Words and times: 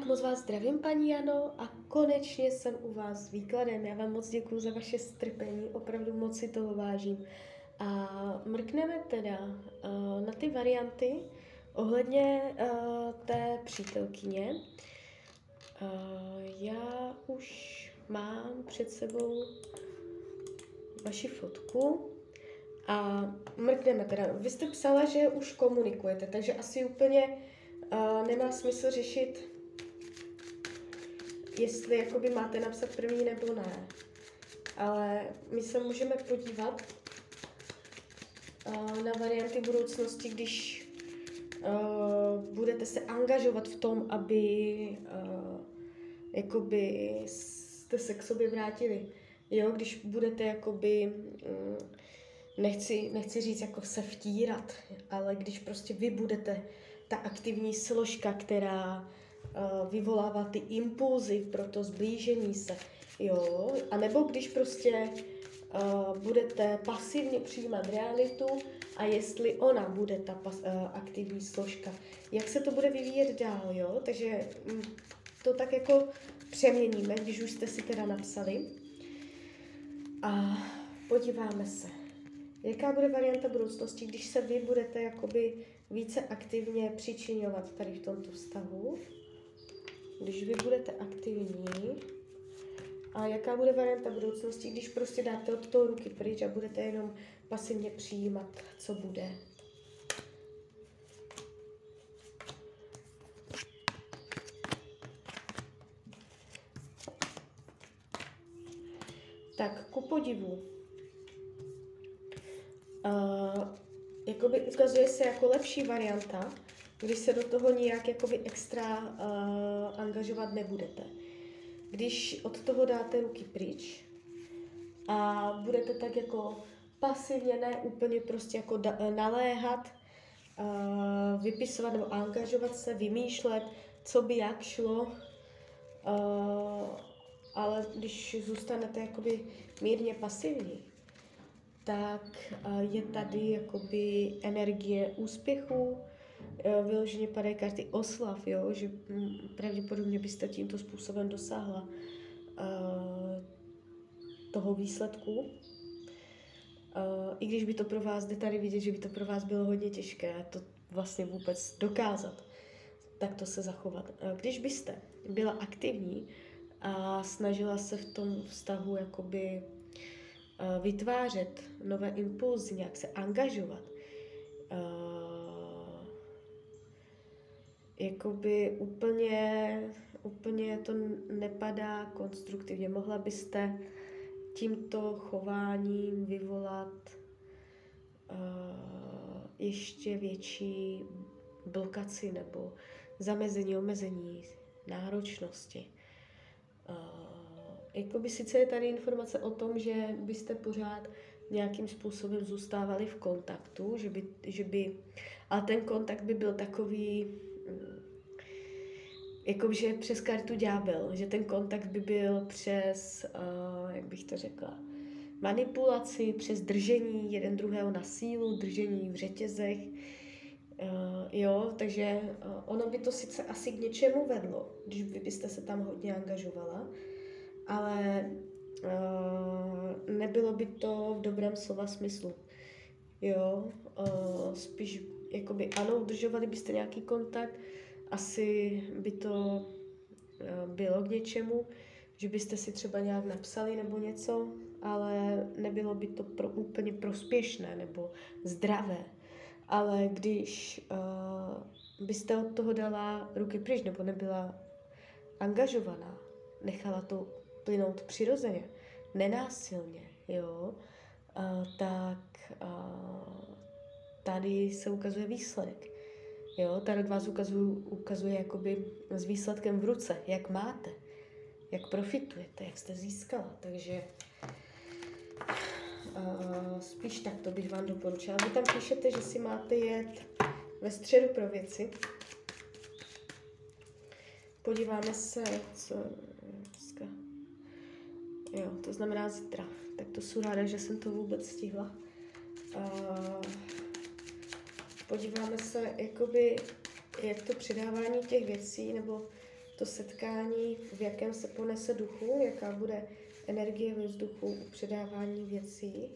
Tak 0.00 0.08
moc 0.08 0.20
vás 0.20 0.38
zdravím, 0.38 0.78
paní 0.78 1.10
Jano, 1.10 1.52
a 1.58 1.72
konečně 1.88 2.50
jsem 2.50 2.76
u 2.82 2.92
vás 2.92 3.18
s 3.18 3.32
výkladem. 3.32 3.86
Já 3.86 3.94
vám 3.94 4.12
moc 4.12 4.28
děkuji 4.28 4.60
za 4.60 4.70
vaše 4.72 4.98
strpení, 4.98 5.68
opravdu 5.72 6.12
moc 6.12 6.38
si 6.38 6.48
toho 6.48 6.74
vážím. 6.74 7.24
A 7.78 8.08
mrkneme 8.44 8.94
teda 9.10 9.38
uh, 9.40 10.26
na 10.26 10.32
ty 10.32 10.48
varianty 10.50 11.12
ohledně 11.74 12.42
uh, 12.60 13.12
té 13.12 13.58
přítelkyně. 13.64 14.54
Uh, 15.82 15.88
já 16.58 17.16
už 17.26 17.92
mám 18.08 18.62
před 18.66 18.90
sebou 18.90 19.44
vaši 21.04 21.28
fotku 21.28 22.10
a 22.86 23.30
mrkneme 23.56 24.04
teda. 24.04 24.26
Vy 24.32 24.50
jste 24.50 24.66
psala, 24.66 25.04
že 25.04 25.28
už 25.28 25.52
komunikujete, 25.52 26.26
takže 26.26 26.54
asi 26.54 26.84
úplně 26.84 27.38
uh, 27.92 28.26
nemá 28.26 28.52
smysl 28.52 28.90
řešit 28.90 29.59
jestli 31.60 31.98
jakoby 31.98 32.30
máte 32.30 32.60
napsat 32.60 32.96
první 32.96 33.24
nebo 33.24 33.54
ne. 33.54 33.86
Ale 34.76 35.26
my 35.50 35.62
se 35.62 35.78
můžeme 35.78 36.16
podívat 36.28 36.82
uh, 38.66 39.02
na 39.02 39.12
varianty 39.20 39.60
budoucnosti, 39.60 40.28
když 40.28 40.86
uh, 41.60 42.54
budete 42.54 42.86
se 42.86 43.00
angažovat 43.00 43.68
v 43.68 43.76
tom, 43.76 44.06
aby 44.08 44.52
uh, 45.00 45.60
jakoby 46.32 47.14
jste 47.26 47.98
se 47.98 48.14
k 48.14 48.22
sobě 48.22 48.50
vrátili. 48.50 49.06
Jo, 49.50 49.70
když 49.70 50.00
budete 50.04 50.44
jakoby, 50.44 51.12
um, 51.48 51.76
nechci, 52.58 53.10
nechci 53.12 53.40
říct 53.40 53.60
jako 53.60 53.82
se 53.82 54.02
vtírat, 54.02 54.72
ale 55.10 55.36
když 55.36 55.58
prostě 55.58 55.94
vy 55.94 56.10
budete 56.10 56.62
ta 57.08 57.16
aktivní 57.16 57.74
složka, 57.74 58.32
která 58.32 59.08
vyvolává 59.90 60.44
ty 60.44 60.58
impulzy 60.58 61.46
pro 61.52 61.64
to 61.64 61.84
zblížení 61.84 62.54
se. 62.54 62.76
Jo? 63.18 63.72
A 63.90 63.96
nebo 63.96 64.20
když 64.20 64.48
prostě 64.48 65.08
uh, 65.74 66.16
budete 66.18 66.78
pasivně 66.84 67.40
přijímat 67.40 67.86
realitu 67.86 68.46
a 68.96 69.04
jestli 69.04 69.54
ona 69.54 69.88
bude 69.88 70.18
ta 70.18 70.34
pas, 70.34 70.54
uh, 70.54 70.64
aktivní 70.94 71.40
složka, 71.40 71.94
jak 72.32 72.48
se 72.48 72.60
to 72.60 72.70
bude 72.70 72.90
vyvíjet 72.90 73.40
dál, 73.40 73.68
jo? 73.70 74.00
Takže 74.04 74.48
um, 74.72 74.82
to 75.44 75.54
tak 75.54 75.72
jako 75.72 76.08
přeměníme, 76.50 77.14
když 77.14 77.40
už 77.40 77.50
jste 77.50 77.66
si 77.66 77.82
teda 77.82 78.06
napsali. 78.06 78.66
A 80.22 80.58
podíváme 81.08 81.66
se, 81.66 81.88
jaká 82.62 82.92
bude 82.92 83.08
varianta 83.08 83.48
budoucnosti, 83.48 84.06
když 84.06 84.26
se 84.26 84.40
vy 84.40 84.60
budete 84.66 85.02
jakoby 85.02 85.54
více 85.90 86.20
aktivně 86.20 86.92
přičinovat 86.96 87.72
tady 87.74 87.92
v 87.92 88.04
tomto 88.04 88.30
vztahu 88.30 88.98
když 90.20 90.44
vy 90.44 90.54
budete 90.64 90.92
aktivní, 90.92 92.00
a 93.14 93.26
jaká 93.26 93.56
bude 93.56 93.72
varianta 93.72 94.10
budoucnosti, 94.10 94.70
když 94.70 94.88
prostě 94.88 95.22
dáte 95.22 95.52
od 95.52 95.66
toho 95.66 95.86
ruky 95.86 96.10
pryč 96.10 96.42
a 96.42 96.48
budete 96.48 96.80
jenom 96.80 97.14
pasivně 97.48 97.90
přijímat, 97.90 98.56
co 98.78 98.94
bude. 98.94 99.30
Tak, 109.56 109.86
ku 109.90 110.00
podivu. 110.00 110.62
Uh, 113.04 113.68
jakoby 114.26 114.60
ukazuje 114.60 115.08
se 115.08 115.24
jako 115.24 115.48
lepší 115.48 115.82
varianta, 115.82 116.52
když 116.98 117.18
se 117.18 117.32
do 117.32 117.42
toho 117.42 117.70
nijak 117.70 118.08
jakoby 118.08 118.40
extra 118.44 118.98
uh, 118.98 119.69
angažovat 120.00 120.52
nebudete. 120.52 121.02
Když 121.90 122.40
od 122.42 122.60
toho 122.60 122.84
dáte 122.84 123.20
ruky 123.20 123.44
pryč 123.44 124.04
a 125.08 125.52
budete 125.64 125.94
tak 125.94 126.16
jako 126.16 126.62
pasivně, 127.00 127.56
ne 127.56 127.76
úplně 127.76 128.20
prostě 128.20 128.56
jako 128.56 128.76
da, 128.76 128.98
naléhat, 129.14 129.88
vypisovat 131.42 131.92
nebo 131.92 132.14
angažovat 132.14 132.76
se, 132.76 132.94
vymýšlet, 132.94 133.62
co 134.04 134.22
by 134.22 134.36
jak 134.36 134.62
šlo, 134.62 135.06
ale 137.54 137.86
když 137.96 138.36
zůstanete 138.46 139.00
jakoby 139.00 139.40
mírně 139.82 140.14
pasivní, 140.14 140.84
tak 141.84 142.54
je 142.80 143.02
tady 143.02 143.50
jakoby 143.50 144.34
energie 144.42 145.10
úspěchu, 145.16 145.98
Eh, 145.98 146.19
vyloženě 146.64 147.28
padají 147.28 147.54
karty 147.54 147.86
oslav, 147.90 148.46
jo, 148.46 148.72
že 148.72 148.90
mm, 149.08 149.48
pravděpodobně 149.54 150.18
byste 150.18 150.48
tímto 150.48 150.78
způsobem 150.78 151.28
dosáhla 151.28 151.82
uh, 151.82 151.88
toho 154.50 154.74
výsledku. 154.74 155.40
Uh, 155.40 155.46
I 157.40 157.46
když 157.46 157.64
by 157.64 157.74
to 157.74 157.84
pro 157.84 158.00
vás, 158.00 158.24
jde 158.24 158.36
tady 158.36 158.58
vidět, 158.58 158.80
že 158.80 158.92
by 158.92 158.98
to 158.98 159.08
pro 159.08 159.24
vás 159.24 159.44
bylo 159.44 159.64
hodně 159.64 159.90
těžké 159.90 160.46
to 160.50 160.60
vlastně 160.90 161.24
vůbec 161.24 161.78
dokázat, 161.78 162.44
tak 163.18 163.34
to 163.34 163.46
se 163.46 163.62
zachovat. 163.62 164.14
Když 164.36 164.58
byste 164.58 165.02
byla 165.28 165.52
aktivní 165.52 166.28
a 166.80 167.22
snažila 167.22 167.78
se 167.78 167.96
v 167.96 168.04
tom 168.04 168.42
vztahu 168.42 168.96
jakoby 168.96 169.62
vytvářet 170.82 171.62
nové 171.84 172.08
impulzy, 172.08 172.74
nějak 172.74 172.96
se 172.96 173.08
angažovat, 173.08 173.82
jakoby 178.00 178.76
úplně, 178.78 179.82
úplně 180.22 180.78
to 180.78 180.92
nepadá 181.32 182.04
konstruktivně. 182.04 182.88
Mohla 182.88 183.18
byste 183.18 183.78
tímto 184.54 185.16
chováním 185.18 186.24
vyvolat 186.24 187.16
uh, 188.30 188.36
ještě 189.58 190.18
větší 190.18 191.04
blokaci 191.66 192.32
nebo 192.32 192.72
zamezení, 193.18 193.76
omezení 193.76 194.42
náročnosti. 194.86 195.86
Uh, 196.88 196.96
jakoby 197.94 198.30
sice 198.30 198.58
je 198.58 198.66
tady 198.66 198.86
informace 198.86 199.38
o 199.38 199.50
tom, 199.50 199.78
že 199.78 200.08
byste 200.18 200.54
pořád 200.54 201.08
nějakým 201.50 201.88
způsobem 201.88 202.44
zůstávali 202.44 203.06
v 203.06 203.16
kontaktu, 203.16 203.96
že 203.96 204.10
by, 204.10 204.24
že 204.46 204.64
by, 204.64 204.96
ale 205.50 205.62
ten 205.62 205.80
kontakt 205.80 206.22
by 206.22 206.34
byl 206.34 206.54
takový 206.54 207.34
jakože 209.46 209.94
přes 209.94 210.20
kartu 210.20 210.54
ďábel, 210.54 211.10
že 211.12 211.26
ten 211.26 211.44
kontakt 211.44 211.86
by 211.86 212.00
byl 212.00 212.44
přes, 212.46 213.26
uh, 213.34 213.96
jak 213.96 214.04
bych 214.04 214.24
to 214.24 214.36
řekla, 214.36 214.78
manipulaci, 215.40 216.32
přes 216.32 216.60
držení 216.60 217.32
jeden 217.32 217.56
druhého 217.56 217.90
na 217.90 218.02
sílu, 218.02 218.56
držení 218.56 219.10
v 219.10 219.14
řetězech, 219.14 219.78
uh, 219.78 220.88
jo, 221.32 221.74
takže 221.78 222.20
uh, 222.22 222.52
ono 222.66 222.90
by 222.90 222.98
to 222.98 223.12
sice 223.12 223.42
asi 223.44 223.72
k 223.72 223.80
něčemu 223.80 224.26
vedlo, 224.26 224.76
když 224.86 225.02
by 225.02 225.20
byste 225.20 225.48
se 225.48 225.60
tam 225.60 225.80
hodně 225.80 226.14
angažovala, 226.14 226.88
ale 227.66 228.30
uh, 228.84 230.16
nebylo 230.16 230.52
by 230.52 230.66
to 230.66 231.14
v 231.18 231.20
dobrém 231.20 231.56
slova 231.56 231.86
smyslu, 231.86 232.34
jo, 233.20 233.68
uh, 233.98 234.54
spíš 234.54 235.02
jakoby 235.30 235.70
ano, 235.80 235.96
udržovali 235.96 236.46
byste 236.46 236.72
nějaký 236.72 237.02
kontakt, 237.02 237.54
asi 238.10 238.82
by 238.98 239.10
to 239.10 239.66
eh, 240.40 240.66
bylo 240.66 241.02
k 241.02 241.10
něčemu, 241.10 241.66
že 242.16 242.28
byste 242.28 242.56
si 242.56 242.72
třeba 242.72 243.00
nějak 243.00 243.24
napsali 243.24 243.76
nebo 243.76 243.98
něco, 243.98 244.52
ale 244.82 245.46
nebylo 245.56 245.94
by 245.94 246.06
to 246.06 246.22
pro, 246.22 246.48
úplně 246.48 246.92
prospěšné 246.92 247.76
nebo 247.76 248.10
zdravé. 248.44 249.04
Ale 249.68 250.08
když 250.12 250.80
uh, 250.90 252.06
byste 252.06 252.36
od 252.36 252.54
toho 252.54 252.72
dala 252.72 253.30
ruky 253.34 253.58
pryč 253.58 253.82
nebo 253.82 254.02
nebyla 254.02 254.54
angažovaná, 255.40 256.18
nechala 256.62 257.00
to 257.00 257.28
plynout 257.64 258.02
přirozeně, 258.02 258.64
nenásilně, 259.14 260.02
jo, 260.28 260.74
uh, 261.36 261.76
tak 261.78 262.18
uh, 262.62 263.59
tady 264.22 264.70
se 264.70 264.90
ukazuje 264.90 265.26
výsledek. 265.26 265.90
Jo, 266.58 266.80
tarot 266.84 267.06
vás 267.06 267.28
ukazuje, 267.28 267.60
ukazuje 267.84 268.34
jakoby 268.34 268.84
s 269.10 269.24
výsledkem 269.24 269.80
v 269.80 269.84
ruce, 269.84 270.16
jak 270.26 270.50
máte, 270.50 270.90
jak 271.70 271.90
profitujete, 271.90 272.64
jak 272.64 272.78
jste 272.78 272.94
získala. 272.94 273.56
Takže 273.60 274.04
uh, 276.16 276.80
spíš 276.80 277.20
tak 277.20 277.40
to 277.40 277.50
bych 277.50 277.70
vám 277.70 277.86
doporučila. 277.86 278.36
Vy 278.44 278.50
tam 278.50 278.64
píšete, 278.74 279.10
že 279.10 279.22
si 279.22 279.38
máte 279.38 279.74
jet 279.74 280.22
ve 280.80 280.90
středu 280.90 281.34
pro 281.34 281.48
věci. 281.48 281.90
Podíváme 284.62 285.14
se, 285.14 285.44
co 285.74 285.94
dneska. 286.42 287.04
Jo, 288.52 288.70
to 288.84 288.92
znamená 288.92 289.28
zítra. 289.28 289.64
Tak 289.98 290.06
to 290.08 290.20
jsou 290.20 290.40
ráda, 290.40 290.64
že 290.64 290.78
jsem 290.78 290.98
to 290.98 291.10
vůbec 291.10 291.48
stihla. 291.48 291.96
Uh, 292.76 293.42
podíváme 295.10 295.58
se, 295.58 295.94
jakoby, 295.96 296.56
jak 297.22 297.42
to 297.42 297.54
předávání 297.54 298.20
těch 298.28 298.46
věcí 298.46 298.92
nebo 298.92 299.26
to 299.78 299.86
setkání, 299.86 300.76
v 300.92 301.00
jakém 301.00 301.34
se 301.34 301.48
ponese 301.48 301.94
duchu, 301.94 302.40
jaká 302.44 302.72
bude 302.72 303.02
energie 303.46 303.94
ve 303.94 304.06
vzduchu 304.06 304.46
u 304.46 304.70
předávání 304.70 305.44
věcí. 305.44 306.08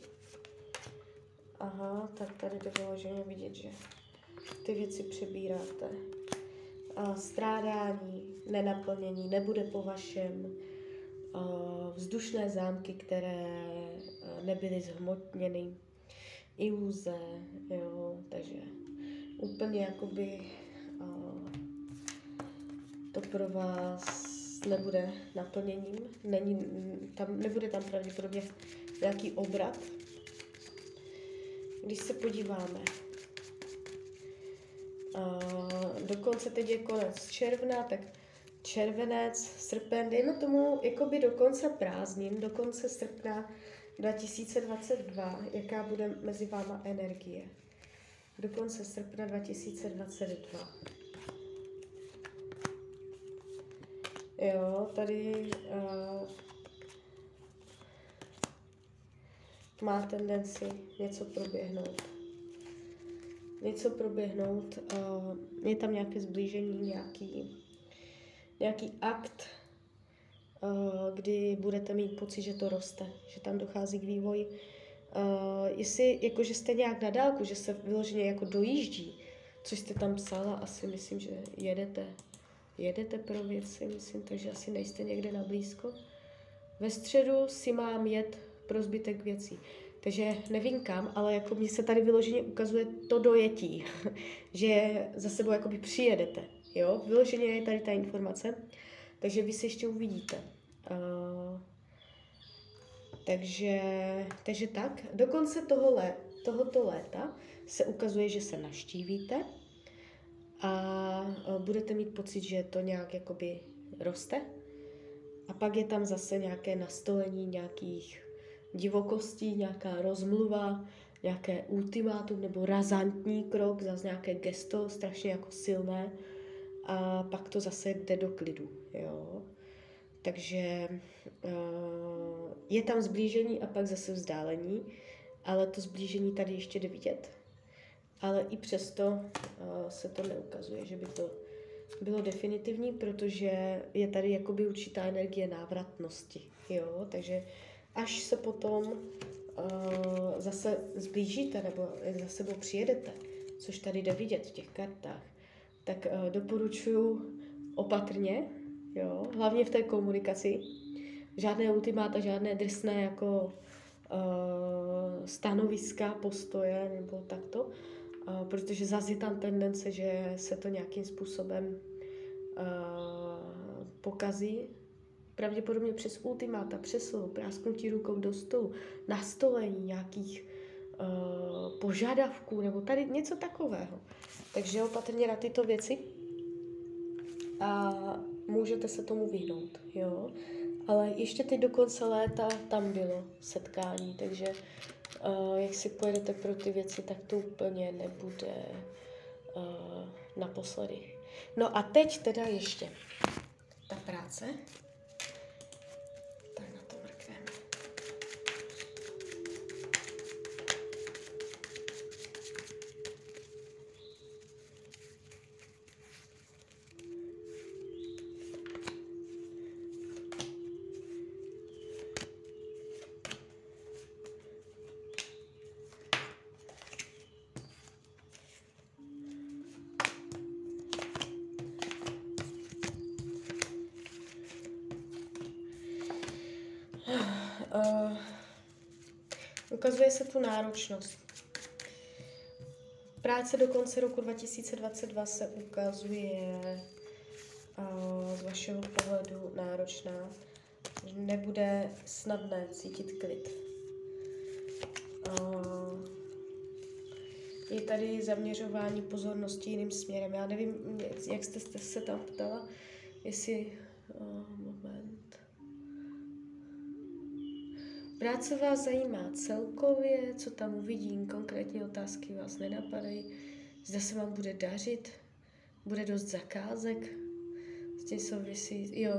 Aha, 1.61 2.13
tak 2.19 2.37
tady 2.37 2.59
to 2.59 2.71
vyloženě 2.79 3.23
vidět, 3.27 3.55
že 3.55 3.69
ty 4.67 4.75
věci 4.75 5.03
přebíráte. 5.03 5.89
A 6.97 7.17
strádání, 7.17 8.35
nenaplnění, 8.47 9.31
nebude 9.31 9.65
po 9.65 9.83
vašem. 9.83 10.57
Vzdušné 11.95 12.51
zámky, 12.51 12.93
které 12.93 13.47
nebyly 14.45 14.81
zhmotněny, 14.81 15.77
iluze, 16.59 17.19
jo, 17.71 18.19
takže 18.29 18.84
úplně 19.39 19.81
jakoby 19.81 20.41
to 23.13 23.21
pro 23.21 23.49
vás 23.49 24.61
nebude 24.69 25.13
naplněním, 25.35 25.99
není, 26.25 26.67
tam, 27.15 27.41
nebude 27.41 27.69
tam 27.69 27.83
pravděpodobně 27.83 28.43
nějaký 29.01 29.33
obrat. 29.33 29.79
Když 31.85 31.99
se 31.99 32.15
podíváme, 32.15 32.81
dokonce 36.07 36.51
teď 36.51 36.69
je 36.69 36.79
konec 36.79 37.29
června, 37.29 37.83
tak 37.83 38.01
červenec, 38.63 39.39
srpen, 39.39 40.11
dejme 40.11 40.33
tomu 40.33 40.81
jakoby 40.83 41.19
do 41.19 41.31
konce 41.31 41.69
prázdnin, 41.69 42.41
do 42.41 42.51
konce 42.51 42.89
srpna 42.89 43.51
2022, 43.99 45.41
jaká 45.53 45.83
bude 45.83 46.09
mezi 46.23 46.47
váma 46.47 46.81
energie. 46.85 47.49
Do 48.39 48.49
konce 48.49 48.85
srpna 48.85 49.27
2022. 49.27 50.69
Jo, 54.39 54.91
tady 54.95 55.51
uh, 55.71 56.29
má 59.83 60.07
tendenci 60.07 60.69
něco 60.99 61.25
proběhnout. 61.25 62.03
Něco 63.63 63.91
proběhnout, 63.91 64.79
uh, 64.79 65.69
je 65.69 65.77
tam 65.77 65.93
nějaké 65.93 66.21
zblížení, 66.21 66.87
nějaký, 66.87 67.57
nějaký 68.61 68.93
akt, 69.01 69.47
uh, 70.63 71.15
kdy 71.15 71.57
budete 71.61 71.95
mít 71.95 72.19
pocit, 72.19 72.43
že 72.43 72.55
to 72.55 72.69
roste, 72.69 73.13
že 73.29 73.41
tam 73.41 73.59
dochází 73.59 74.01
k 74.01 74.05
vývoji. 74.05 74.61
Uh, 75.17 75.79
jestli 75.79 76.19
jako, 76.23 76.43
že 76.43 76.55
jste 76.55 76.75
nějak 76.75 77.03
na 77.03 77.11
dálku, 77.11 77.45
že 77.45 77.55
se 77.55 77.77
vyloženě 77.85 78.25
jako 78.25 78.45
dojíždí, 78.45 79.21
což 79.63 79.79
jste 79.79 79.95
tam 79.95 80.15
psala, 80.15 80.55
asi 80.55 80.87
myslím, 80.87 81.21
že 81.21 81.31
jedete 81.57 82.07
jedete 82.79 83.19
pro 83.19 83.45
věci, 83.45 83.87
myslím, 83.87 84.23
takže 84.23 84.51
asi 84.51 84.71
nejste 84.71 85.05
někde 85.05 85.33
na 85.33 85.43
blízko. 85.43 85.93
Ve 86.81 86.91
středu 86.91 87.49
si 87.49 87.73
mám 87.73 88.07
jet 88.07 88.39
pro 88.67 88.83
zbytek 88.83 89.25
věcí. 89.25 89.59
Takže 90.01 90.37
nevím 90.51 90.81
kam, 90.81 91.13
ale 91.15 91.35
jako 91.35 91.55
mi 91.55 91.69
se 91.69 91.83
tady 91.83 92.01
vyloženě 92.01 92.43
ukazuje 92.43 92.85
to 92.85 93.19
dojetí, 93.19 93.85
že 94.55 95.07
za 95.17 95.29
sebou 95.29 95.53
jakoby 95.53 95.79
přijedete. 95.79 96.45
Jo, 96.75 97.03
vyloženě 97.07 97.45
je 97.45 97.63
tady 97.63 97.81
ta 97.81 97.93
informace, 97.93 98.55
takže 99.19 99.43
vy 99.43 99.53
si 99.53 99.67
ještě 99.67 99.89
uvidíte. 99.89 100.37
Uh, 100.91 101.61
takže, 103.25 103.81
takže 104.43 104.67
tak, 104.67 105.07
do 105.15 105.27
konce 105.27 105.63
toho 105.63 105.95
let, 105.95 106.17
tohoto 106.45 106.85
léta 106.85 107.37
se 107.67 107.85
ukazuje, 107.85 108.29
že 108.29 108.41
se 108.41 108.57
naštívíte, 108.57 109.45
a 110.65 111.37
budete 111.59 111.95
mít 111.95 112.15
pocit, 112.15 112.43
že 112.43 112.63
to 112.63 112.81
nějak 112.81 113.15
jakoby 113.15 113.61
roste. 114.01 114.43
A 115.49 115.53
pak 115.53 115.77
je 115.77 115.85
tam 115.85 116.05
zase 116.05 116.39
nějaké 116.39 116.77
nastolení 116.77 117.47
nějakých 117.47 118.23
divokostí, 118.75 119.55
nějaká 119.55 120.03
rozmluva, 120.03 120.85
nějaké 121.23 121.65
ultimátum 121.69 122.41
nebo 122.41 122.67
razantní 122.67 123.45
krok, 123.45 123.83
zase 123.83 124.07
nějaké 124.07 124.35
gesto 124.35 124.89
strašně 124.89 125.31
jako 125.31 125.51
silné 125.51 126.13
a 126.85 127.23
pak 127.23 127.49
to 127.49 127.61
zase 127.61 127.91
jde 127.91 128.17
do 128.17 128.29
klidu. 128.29 128.69
Jo? 128.93 129.43
Takže 130.25 130.89
je 132.71 132.83
tam 132.83 133.03
zblížení 133.03 133.61
a 133.61 133.67
pak 133.67 133.87
zase 133.87 134.13
vzdálení, 134.13 134.87
ale 135.45 135.67
to 135.67 135.81
zblížení 135.81 136.33
tady 136.33 136.53
ještě 136.53 136.79
jde 136.79 136.89
vidět. 136.89 137.31
Ale 138.21 138.47
i 138.51 138.57
přesto 138.57 139.07
uh, 139.09 139.89
se 139.89 140.09
to 140.09 140.23
neukazuje, 140.23 140.85
že 140.85 140.97
by 140.97 141.07
to 141.07 141.31
bylo 142.01 142.21
definitivní, 142.21 142.93
protože 142.93 143.83
je 143.95 144.09
tady 144.09 144.31
jakoby 144.31 144.67
určitá 144.67 145.03
energie 145.05 145.47
návratnosti, 145.47 146.43
jo, 146.69 147.07
takže 147.11 147.47
až 147.95 148.21
se 148.21 148.37
potom 148.37 148.85
uh, 148.87 148.99
zase 150.37 150.79
zblížíte 150.95 151.63
nebo 151.63 151.89
za 152.21 152.29
sebou 152.29 152.55
přijedete, 152.55 153.13
což 153.59 153.79
tady 153.79 154.03
jde 154.03 154.13
vidět 154.13 154.47
v 154.47 154.51
těch 154.51 154.69
kartách, 154.69 155.23
tak 155.85 156.07
uh, 156.07 156.31
doporučuji 156.31 157.21
opatrně, 157.75 158.49
jo, 158.95 159.27
hlavně 159.37 159.65
v 159.65 159.71
té 159.71 159.83
komunikaci, 159.83 160.61
žádné 161.37 161.73
ultimáta, 161.73 162.21
žádné 162.21 162.55
drsné 162.55 163.03
jako 163.03 163.53
uh, 164.13 165.27
stanoviska, 165.27 166.15
postoje 166.15 167.01
nebo 167.01 167.25
takto, 167.27 167.71
Uh, 168.29 168.49
protože 168.49 168.87
zase 168.87 169.13
je 169.13 169.17
tam 169.17 169.41
tendence, 169.41 169.93
že 169.93 170.33
se 170.37 170.57
to 170.57 170.69
nějakým 170.69 171.05
způsobem 171.05 171.65
uh, 172.57 172.63
pokazí. 174.01 174.69
Pravděpodobně 175.35 175.93
přes 175.93 176.21
ultimáta, 176.23 176.79
přeslov, 176.79 177.31
prásknutí 177.31 177.91
rukou 177.91 178.15
do 178.15 178.33
stolu, 178.33 178.73
nastolení 179.09 179.85
nějakých 179.85 180.45
uh, 181.01 181.79
požadavků 181.81 182.61
nebo 182.61 182.81
tady 182.81 183.07
něco 183.07 183.37
takového. 183.37 184.01
Takže 184.55 184.83
opatrně 184.83 185.29
na 185.29 185.37
tyto 185.37 185.65
věci 185.65 185.99
a 187.61 187.95
můžete 188.49 188.89
se 188.89 189.03
tomu 189.03 189.29
vyhnout, 189.29 189.81
jo. 189.95 190.31
Ale 190.87 191.09
ještě 191.17 191.45
teď 191.45 191.61
do 191.61 191.69
konce 191.69 192.05
léta 192.05 192.49
tam 192.69 192.93
bylo 192.93 193.25
setkání, 193.41 194.15
takže 194.15 194.47
uh, 194.49 195.57
jak 195.57 195.75
si 195.75 195.89
pojedete 195.89 196.33
pro 196.33 196.55
ty 196.55 196.73
věci, 196.73 197.03
tak 197.03 197.17
to 197.27 197.39
úplně 197.39 197.93
nebude 197.93 198.55
uh, 199.57 199.63
naposledy. 200.37 201.15
No 201.57 201.77
a 201.77 201.83
teď 201.83 202.19
teda 202.19 202.43
ještě 202.43 202.91
ta 203.89 203.97
práce. 204.07 204.47
Ukazuje 239.85 240.11
se 240.11 240.25
tu 240.25 240.41
náročnost. 240.41 241.19
Práce 243.23 243.57
do 243.57 243.69
konce 243.69 244.01
roku 244.01 244.21
2022 244.21 245.27
se 245.27 245.49
ukazuje 245.49 246.61
uh, 247.79 248.37
z 248.37 248.43
vašeho 248.43 248.83
pohledu 248.83 249.53
náročná. 249.57 250.31
Nebude 251.13 251.91
snadné 252.05 252.69
cítit 252.73 253.19
klid. 253.21 253.51
Uh, 255.41 256.09
je 257.71 257.81
tady 257.81 258.23
zaměřování 258.23 259.03
pozornosti 259.03 259.71
jiným 259.71 259.91
směrem. 259.91 260.35
Já 260.35 260.47
nevím, 260.47 260.99
jak 261.33 261.45
jste 261.45 261.79
se 261.79 262.01
tam 262.01 262.21
ptala, 262.21 262.69
jestli 263.25 263.79
Práce 268.25 268.57
vás 268.57 268.85
zajímá 268.85 269.31
celkově, 269.35 270.35
co 270.37 270.51
tam 270.51 270.75
uvidím, 270.75 271.27
konkrétní 271.27 271.85
otázky 271.85 272.35
vás 272.35 272.59
nenapadají, 272.59 273.25
zda 273.85 274.01
se 274.01 274.15
vám 274.15 274.33
bude 274.33 274.55
dařit, 274.55 275.13
bude 275.87 276.05
dost 276.05 276.23
zakázek, 276.23 277.13
s 277.97 278.05
tím 278.05 278.21
souvisí, 278.21 279.03
jo, 279.03 279.13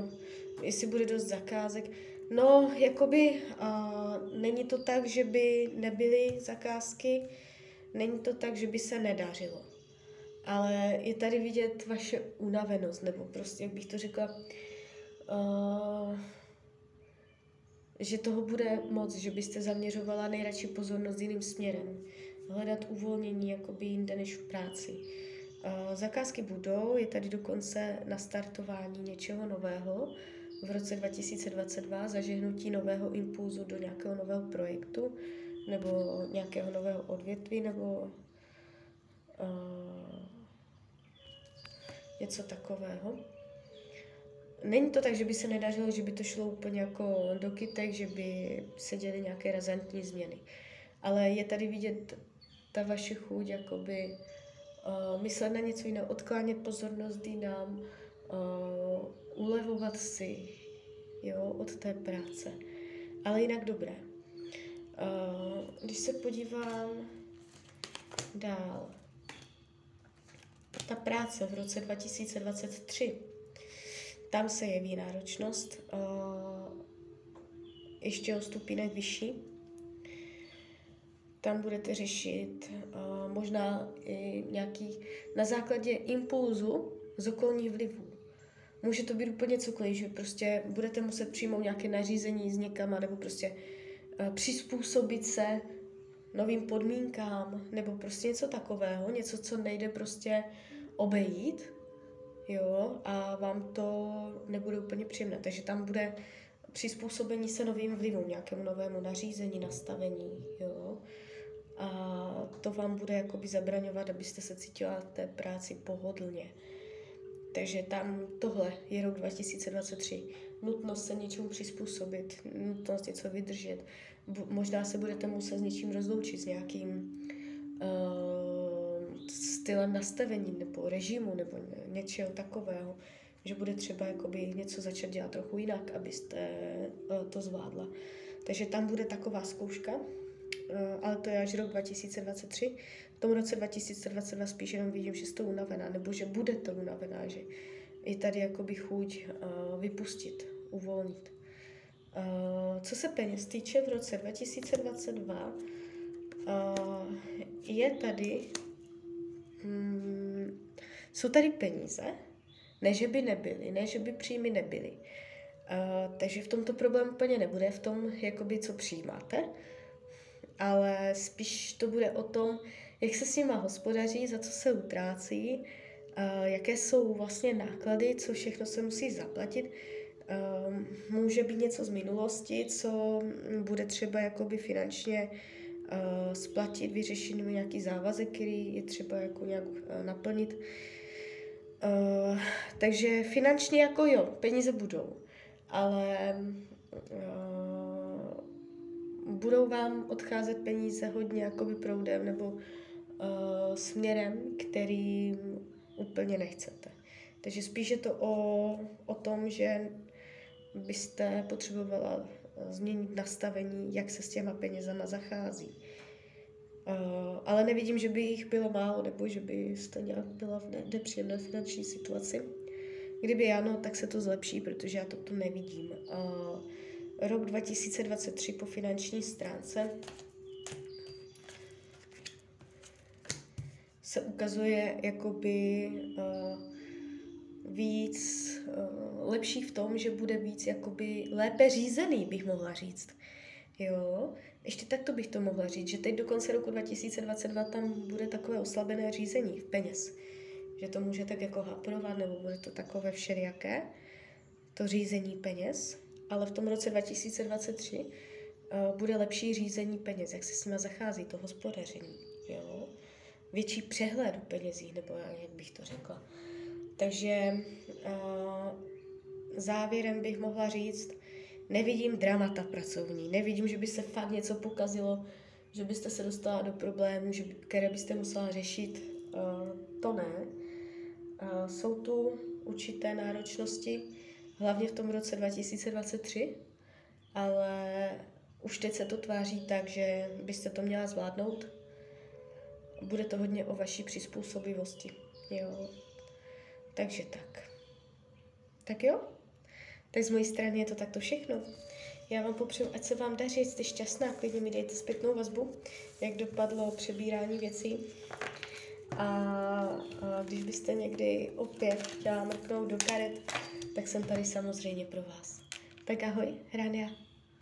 jestli 0.61 0.87
bude 0.87 1.05
dost 1.05 1.23
zakázek. 1.23 1.91
No, 2.31 2.71
jakoby 2.77 3.41
uh, 3.61 4.39
není 4.39 4.63
to 4.63 4.83
tak, 4.83 5.05
že 5.07 5.23
by 5.23 5.71
nebyly 5.75 6.39
zakázky, 6.39 7.21
není 7.93 8.19
to 8.19 8.33
tak, 8.33 8.55
že 8.55 8.67
by 8.67 8.79
se 8.79 8.99
nedařilo. 8.99 9.61
ale 10.45 10.99
je 11.01 11.13
tady 11.13 11.39
vidět 11.39 11.87
vaše 11.87 12.21
unavenost, 12.37 13.03
nebo 13.03 13.25
prostě, 13.25 13.63
jak 13.63 13.73
bych 13.73 13.85
to 13.85 13.97
řekla, 13.97 14.35
uh, 15.31 16.19
že 17.99 18.17
toho 18.17 18.41
bude 18.41 18.79
moc, 18.89 19.15
že 19.15 19.31
byste 19.31 19.61
zaměřovala 19.61 20.27
nejradši 20.27 20.67
pozornost 20.67 21.21
jiným 21.21 21.41
směrem. 21.41 22.01
Hledat 22.49 22.85
uvolnění 22.89 23.49
jakoby 23.49 23.85
jinde 23.85 24.15
než 24.15 24.35
v 24.35 24.47
práci. 24.47 24.95
Zakázky 25.93 26.41
budou, 26.41 26.97
je 26.97 27.07
tady 27.07 27.29
dokonce 27.29 27.97
nastartování 28.05 28.99
něčeho 28.99 29.47
nového 29.47 30.13
v 30.67 30.71
roce 30.71 30.95
2022, 30.95 32.07
zažehnutí 32.07 32.69
nového 32.69 33.11
impulzu 33.11 33.63
do 33.63 33.77
nějakého 33.77 34.15
nového 34.15 34.41
projektu 34.41 35.11
nebo 35.69 35.89
nějakého 36.31 36.71
nového 36.71 37.01
odvětví 37.01 37.61
nebo 37.61 38.11
uh, 39.39 40.19
něco 42.21 42.43
takového. 42.43 43.34
Není 44.65 44.89
to 44.89 45.01
tak, 45.01 45.15
že 45.15 45.25
by 45.25 45.33
se 45.33 45.47
nedařilo, 45.47 45.91
že 45.91 46.03
by 46.03 46.11
to 46.11 46.23
šlo 46.23 46.45
úplně 46.45 46.81
jako 46.81 47.29
do 47.39 47.51
kytek, 47.51 47.93
že 47.93 48.07
by 48.07 48.63
se 48.77 48.97
děly 48.97 49.21
nějaké 49.21 49.51
razantní 49.51 50.03
změny. 50.03 50.37
Ale 51.01 51.29
je 51.29 51.43
tady 51.43 51.67
vidět 51.67 52.17
ta 52.71 52.83
vaše 52.83 53.13
chuť, 53.13 53.47
jakoby 53.47 54.17
uh, 55.15 55.21
myslet 55.21 55.49
na 55.49 55.59
něco 55.59 55.87
jiného, 55.87 56.07
odklánět 56.07 56.57
pozornost 56.57 57.27
jinam, 57.27 57.79
uh, 57.79 59.47
ulevovat 59.47 59.97
si 59.97 60.37
jo, 61.23 61.55
od 61.59 61.75
té 61.75 61.93
práce. 61.93 62.51
Ale 63.25 63.41
jinak 63.41 63.65
dobré. 63.65 63.91
Uh, 63.91 65.75
když 65.83 65.97
se 65.97 66.13
podívám 66.13 67.09
dál, 68.35 68.89
ta 70.87 70.95
práce 70.95 71.45
v 71.45 71.53
roce 71.53 71.81
2023, 71.81 73.15
tam 74.35 74.49
se 74.49 74.65
jeví 74.65 74.95
náročnost 74.95 75.83
uh, 75.93 76.83
ještě 78.01 78.35
o 78.35 78.41
stupínek 78.41 78.93
vyšší. 78.93 79.41
Tam 81.41 81.61
budete 81.61 81.93
řešit 81.95 82.71
uh, 82.71 83.33
možná 83.33 83.93
i 84.05 84.43
nějaký 84.51 84.99
na 85.35 85.45
základě 85.45 85.91
impulzu 85.91 86.93
z 87.17 87.27
okolních 87.27 87.71
vlivů. 87.71 88.05
Může 88.83 89.03
to 89.03 89.13
být 89.13 89.29
úplně 89.29 89.57
cokoliv, 89.57 89.95
že 89.95 90.07
prostě 90.07 90.63
budete 90.65 91.01
muset 91.01 91.31
přijmout 91.31 91.63
nějaké 91.63 91.87
nařízení 91.87 92.51
s 92.51 92.57
někama, 92.57 92.99
nebo 92.99 93.15
prostě 93.15 93.55
uh, 94.19 94.35
přizpůsobit 94.35 95.25
se 95.25 95.61
novým 96.33 96.61
podmínkám, 96.61 97.67
nebo 97.71 97.97
prostě 97.97 98.27
něco 98.27 98.47
takového, 98.47 99.11
něco, 99.11 99.37
co 99.37 99.57
nejde 99.57 99.89
prostě 99.89 100.43
obejít, 100.95 101.74
jo, 102.47 102.95
a 103.03 103.35
vám 103.35 103.63
to 103.73 104.13
nebude 104.47 104.79
úplně 104.79 105.05
příjemné. 105.05 105.39
Takže 105.43 105.61
tam 105.61 105.85
bude 105.85 106.15
přizpůsobení 106.71 107.49
se 107.49 107.65
novým 107.65 107.95
vlivům, 107.95 108.27
nějakému 108.27 108.63
novému 108.63 109.01
nařízení, 109.01 109.59
nastavení, 109.59 110.45
jo. 110.59 110.97
A 111.77 112.49
to 112.61 112.71
vám 112.71 112.95
bude 112.95 113.13
jakoby 113.13 113.47
zabraňovat, 113.47 114.09
abyste 114.09 114.41
se 114.41 114.55
cítila 114.55 114.99
v 114.99 115.11
té 115.11 115.27
práci 115.27 115.75
pohodlně. 115.75 116.51
Takže 117.53 117.83
tam 117.83 118.27
tohle 118.39 118.73
je 118.89 119.03
rok 119.03 119.17
2023. 119.17 120.23
Nutnost 120.61 121.05
se 121.05 121.15
něčemu 121.15 121.47
přizpůsobit, 121.47 122.41
nutnost 122.57 123.07
něco 123.07 123.29
vydržet. 123.29 123.85
možná 124.49 124.85
se 124.85 124.97
budete 124.97 125.27
muset 125.27 125.57
s 125.57 125.61
něčím 125.61 125.91
rozloučit, 125.91 126.39
s 126.39 126.45
nějakým 126.45 127.13
uh, 127.81 128.64
stylem 129.31 129.93
nastavení 129.93 130.55
nebo 130.59 130.89
režimu 130.89 131.35
nebo 131.35 131.57
něčeho 131.87 132.31
takového, 132.31 132.97
že 133.45 133.55
bude 133.55 133.73
třeba 133.73 134.05
jakoby 134.07 134.53
něco 134.55 134.81
začat 134.81 135.09
dělat 135.09 135.31
trochu 135.31 135.57
jinak, 135.57 135.91
abyste 135.95 136.49
uh, 137.09 137.29
to 137.29 137.41
zvládla. 137.41 137.87
Takže 138.43 138.65
tam 138.65 138.87
bude 138.87 139.05
taková 139.05 139.41
zkouška, 139.41 139.95
uh, 139.95 140.05
ale 141.01 141.15
to 141.15 141.29
je 141.29 141.37
až 141.37 141.53
rok 141.53 141.69
2023. 141.69 142.75
V 143.17 143.19
tom 143.19 143.31
roce 143.31 143.55
2022 143.55 144.45
spíš 144.47 144.73
jenom 144.73 144.91
vidím, 144.91 145.15
že 145.15 145.25
jste 145.25 145.43
unavená, 145.43 145.89
nebo 145.89 146.13
že 146.13 146.25
budete 146.25 146.71
unavená, 146.71 147.27
že 147.27 147.39
je 148.03 148.15
tady 148.15 148.39
jakoby 148.39 148.75
chuť 148.75 149.27
uh, 149.27 149.79
vypustit, 149.81 150.47
uvolnit. 150.71 151.35
Co 152.81 152.95
se 152.95 153.07
peněz 153.07 153.45
týče, 153.45 153.81
v 153.81 153.89
roce 153.89 154.17
2022 154.17 155.53
uh, 156.47 157.15
je 157.63 157.89
tady, 157.89 158.49
um, 159.65 160.59
jsou 161.13 161.29
tady 161.29 161.49
peníze, 161.49 162.03
ne, 162.81 162.93
že 162.93 163.07
by 163.07 163.21
nebyly, 163.21 163.71
ne, 163.71 163.85
že 163.85 163.99
by 163.99 164.11
příjmy 164.11 164.49
nebyly. 164.49 164.91
Uh, 164.91 166.17
takže 166.17 166.41
v 166.41 166.47
tomto 166.47 166.73
problém 166.73 167.09
úplně 167.09 167.37
nebude, 167.37 167.69
v 167.71 167.79
tom, 167.79 168.11
jakoby, 168.13 168.59
co 168.59 168.73
přijímáte, 168.73 169.43
ale 170.59 171.15
spíš 171.15 171.73
to 171.73 171.87
bude 171.87 172.11
o 172.11 172.23
tom, 172.23 172.59
jak 173.01 173.15
se 173.15 173.25
s 173.25 173.35
nima 173.35 173.55
hospodaří, 173.55 174.27
za 174.27 174.39
co 174.39 174.51
se 174.51 174.73
utrácí, 174.73 175.57
uh, 175.57 176.43
jaké 176.43 176.77
jsou 176.77 177.13
vlastně 177.13 177.53
náklady, 177.53 178.15
co 178.15 178.33
všechno 178.33 178.65
se 178.65 178.81
musí 178.81 179.11
zaplatit. 179.11 179.71
Uh, 180.69 180.75
může 181.09 181.43
být 181.43 181.59
něco 181.59 181.85
z 181.85 181.89
minulosti, 181.89 182.65
co 182.65 183.21
bude 183.59 183.85
třeba 183.85 184.19
jakoby 184.19 184.57
finančně 184.57 185.29
uh, 185.31 185.37
splatit, 186.33 186.91
vyřešit 186.91 187.33
nějaký 187.33 187.81
závazek, 187.81 188.29
který 188.29 188.75
je 188.75 188.81
třeba 188.81 189.17
jako 189.17 189.45
nějak 189.45 189.63
uh, 189.63 190.05
naplnit. 190.05 190.59
Uh, 191.83 192.39
takže 192.77 193.23
finančně 193.23 193.81
jako 193.81 194.05
jo, 194.05 194.35
peníze 194.39 194.71
budou, 194.71 195.17
ale 195.69 196.17
uh, 196.91 198.43
budou 199.33 199.67
vám 199.67 200.05
odcházet 200.09 200.57
peníze 200.57 201.07
hodně 201.07 201.43
jakoby 201.43 201.75
proudem 201.75 202.25
nebo 202.25 202.45
uh, 202.45 202.59
směrem, 203.75 204.33
který 204.57 205.39
úplně 205.95 206.37
nechcete. 206.37 206.91
Takže 207.41 207.61
spíš 207.61 207.89
je 207.89 207.97
to 207.97 208.15
o, 208.19 208.79
o 209.05 209.15
tom, 209.15 209.49
že 209.49 209.89
byste 210.75 211.45
potřebovala 211.49 212.27
změnit 212.69 213.15
nastavení, 213.15 213.95
jak 213.95 214.09
se 214.09 214.21
s 214.21 214.29
těma 214.29 214.53
penězama 214.53 215.05
zachází. 215.05 215.77
Uh, 216.87 217.39
ale 217.45 217.63
nevidím, 217.63 217.97
že 217.97 218.09
by 218.09 218.21
jich 218.21 218.45
bylo 218.45 218.69
málo, 218.69 219.03
nebo 219.03 219.27
že 219.27 219.39
byste 219.39 220.01
nějak 220.01 220.25
byla 220.25 220.59
v 220.59 220.93
nepříjemné 220.93 221.37
finanční 221.37 221.83
situaci. 221.83 222.41
Kdyby 223.21 223.51
ano, 223.51 223.77
tak 223.83 223.95
se 223.95 224.07
to 224.07 224.21
zlepší, 224.21 224.61
protože 224.61 224.97
já 224.97 225.05
to 225.05 225.17
tu 225.17 225.35
nevidím. 225.35 225.91
Uh, 225.91 226.59
rok 227.21 227.45
2023 227.45 228.53
po 228.53 228.65
finanční 228.65 229.23
stránce 229.23 229.89
se 234.03 234.21
ukazuje 234.21 234.99
jakoby 235.03 235.91
uh, 236.17 236.75
víc 237.69 238.51
uh, 238.67 239.29
lepší 239.29 239.61
v 239.61 239.71
tom, 239.71 239.97
že 239.97 240.11
bude 240.11 240.37
víc 240.37 240.67
jakoby 240.67 241.27
lépe 241.31 241.69
řízený, 241.69 242.25
bych 242.25 242.45
mohla 242.45 242.73
říct. 242.73 243.09
Jo, 243.79 244.33
ještě 244.63 244.85
takto 244.85 245.13
bych 245.13 245.27
to 245.27 245.41
mohla 245.41 245.67
říct, 245.67 245.87
že 245.87 245.97
teď 245.97 246.15
do 246.15 246.25
konce 246.25 246.51
roku 246.51 246.71
2022 246.71 247.63
tam 247.63 248.07
bude 248.07 248.27
takové 248.27 248.59
oslabené 248.59 249.11
řízení 249.11 249.59
v 249.59 249.65
peněz. 249.65 250.15
Že 250.81 250.87
to 250.87 250.99
může 250.99 251.25
tak 251.25 251.41
jako 251.41 251.61
haprovat, 251.61 252.17
nebo 252.17 252.39
bude 252.39 252.57
to 252.57 252.71
takové 252.71 253.11
všelijaké, 253.11 253.81
to 254.73 254.87
řízení 254.87 255.35
peněz. 255.35 255.99
Ale 256.29 256.45
v 256.45 256.51
tom 256.51 256.67
roce 256.67 256.89
2023 256.89 257.99
uh, 257.99 258.05
eh, 258.71 258.97
bude 258.97 259.17
lepší 259.17 259.53
řízení 259.53 259.97
peněz, 259.97 260.33
jak 260.33 260.43
se 260.43 260.53
s 260.53 260.65
nimi 260.65 260.79
zachází, 260.79 261.25
to 261.25 261.37
hospodaření. 261.37 262.15
Jo? 262.49 262.89
Větší 263.53 263.81
přehled 263.81 264.35
o 264.35 264.45
penězích, 264.45 264.93
nebo 264.93 265.17
jak 265.41 265.49
bych 265.49 265.71
to 265.71 265.83
řekla. 265.83 266.27
Takže 266.97 267.57
uh, 268.05 268.79
závěrem 269.55 270.21
bych 270.21 270.39
mohla 270.39 270.69
říct, 270.69 271.11
nevidím 271.69 272.17
dramata 272.17 272.63
pracovní, 272.63 273.31
nevidím, 273.31 273.67
že 273.67 273.77
by 273.77 273.87
se 273.87 274.01
fakt 274.01 274.31
něco 274.31 274.55
pokazilo, 274.55 275.25
že 275.71 275.83
byste 275.83 276.09
se 276.09 276.23
dostala 276.23 276.61
do 276.61 276.71
problémů, 276.71 277.31
že 277.31 277.43
které 277.43 277.89
byste 277.89 278.15
musela 278.15 278.51
řešit. 278.51 279.11
Uh, 279.33 279.99
to 280.01 280.13
ne. 280.13 280.45
Uh, 281.41 281.67
jsou 281.67 281.95
tu 281.95 282.39
určité 282.63 283.15
náročnosti, 283.15 284.01
hlavně 284.57 284.87
v 284.87 284.91
tom 284.91 285.09
roce 285.09 285.35
2023, 285.35 286.55
ale 287.33 288.11
už 288.61 288.77
teď 288.77 288.93
se 288.93 289.05
to 289.05 289.17
tváří 289.17 289.65
tak, 289.65 289.87
že 289.87 290.31
byste 290.43 290.69
to 290.69 290.81
měla 290.81 291.07
zvládnout. 291.07 291.67
Bude 293.01 293.23
to 293.23 293.37
hodně 293.37 293.65
o 293.65 293.75
vaší 293.75 294.03
přizpůsobivosti. 294.03 295.11
Jo. 295.49 295.89
Takže 296.95 297.23
tak. 297.25 297.69
Tak 298.83 299.03
jo? 299.03 299.21
Tak 300.11 300.23
z 300.23 300.29
mojí 300.29 300.45
strany 300.45 300.79
je 300.79 300.85
to 300.85 300.95
takto 300.95 301.19
všechno. 301.19 301.55
Já 302.29 302.41
vám 302.41 302.53
popřeju, 302.53 302.89
ať 302.93 303.03
se 303.03 303.15
vám 303.15 303.37
daří, 303.37 303.65
jste 303.65 303.83
šťastná, 303.83 304.33
klidně 304.33 304.61
mi 304.61 304.71
dejte 304.71 304.95
zpětnou 304.95 305.35
vazbu, 305.35 305.81
jak 306.21 306.37
dopadlo 306.37 306.91
přebírání 306.91 307.57
věcí. 307.57 308.05
A, 309.17 309.25
a 310.21 310.43
když 310.43 310.63
byste 310.63 310.93
někdy 310.93 311.51
opět 311.55 312.07
chtěla 312.07 312.43
mrknout 312.43 312.89
do 312.89 312.97
karet, 313.07 313.51
tak 313.95 314.07
jsem 314.07 314.23
tady 314.23 314.45
samozřejmě 314.45 315.05
pro 315.05 315.21
vás. 315.21 315.61
Tak 316.05 316.23
ahoj, 316.23 316.53
Rania. 316.73 317.24